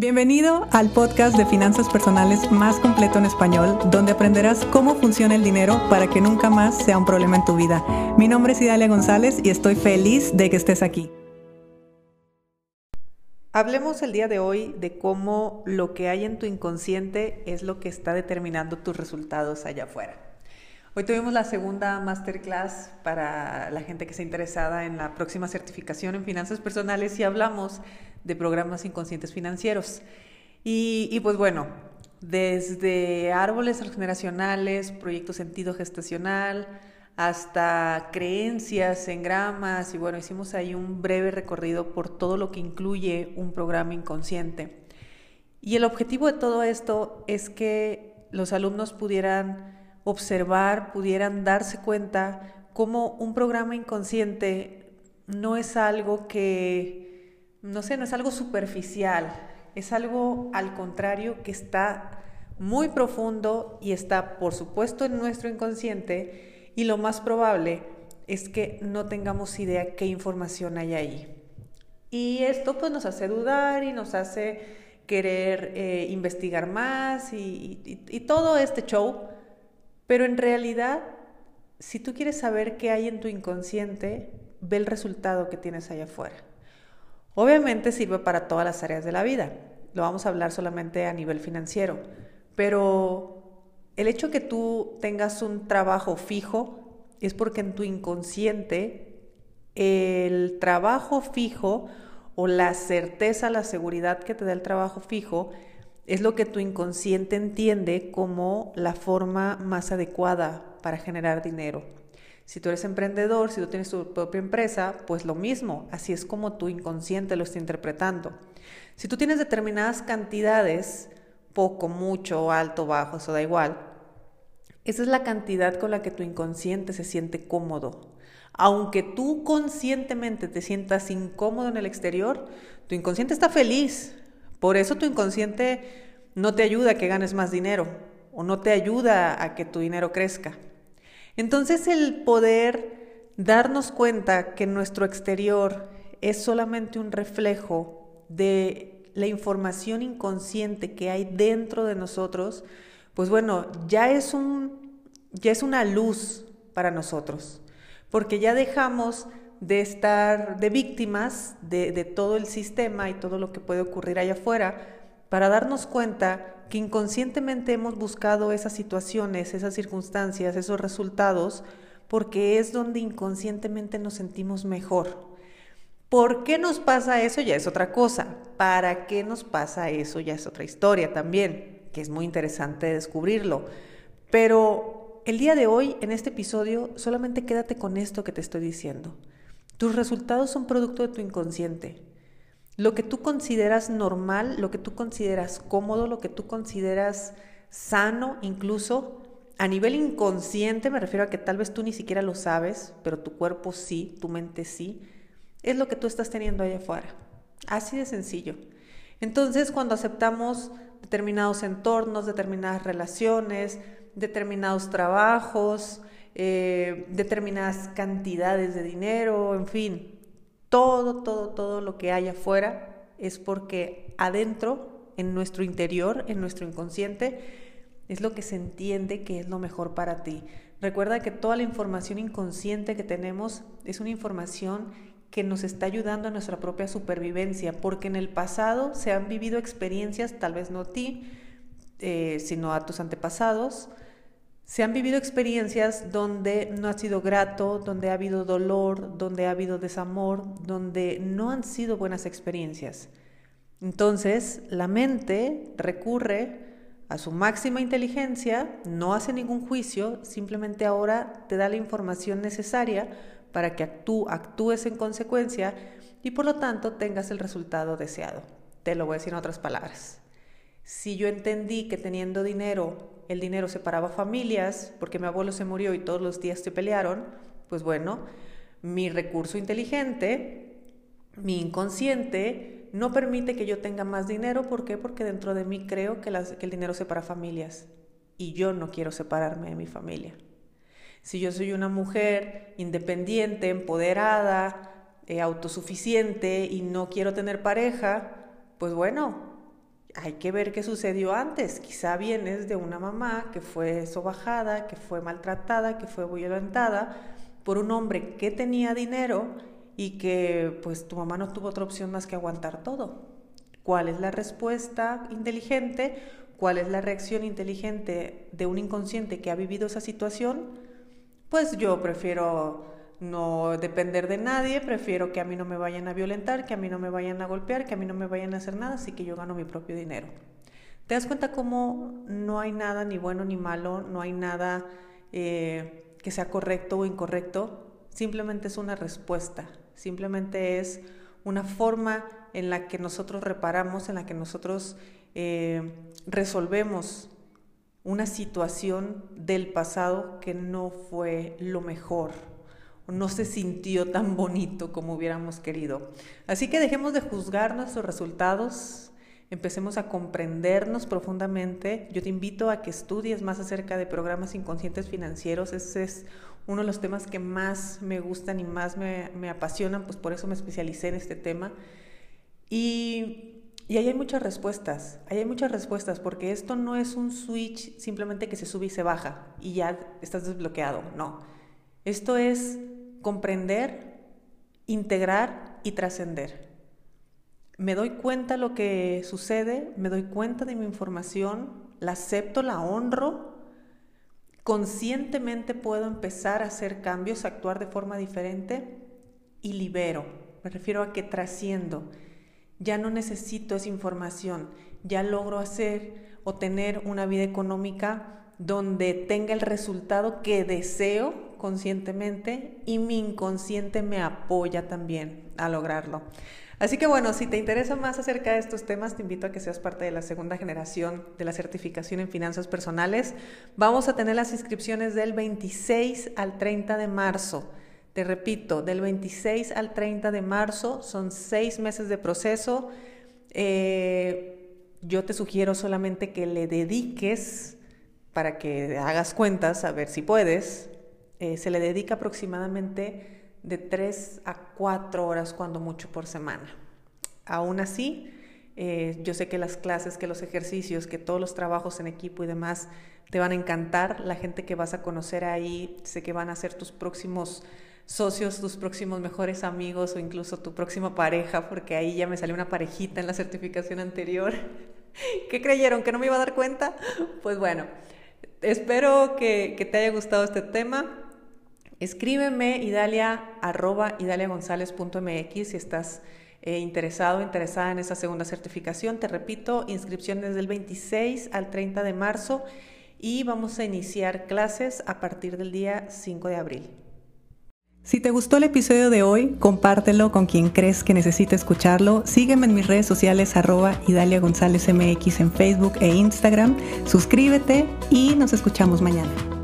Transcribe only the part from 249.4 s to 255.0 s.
ha habido desamor, donde no han sido buenas experiencias. Entonces, la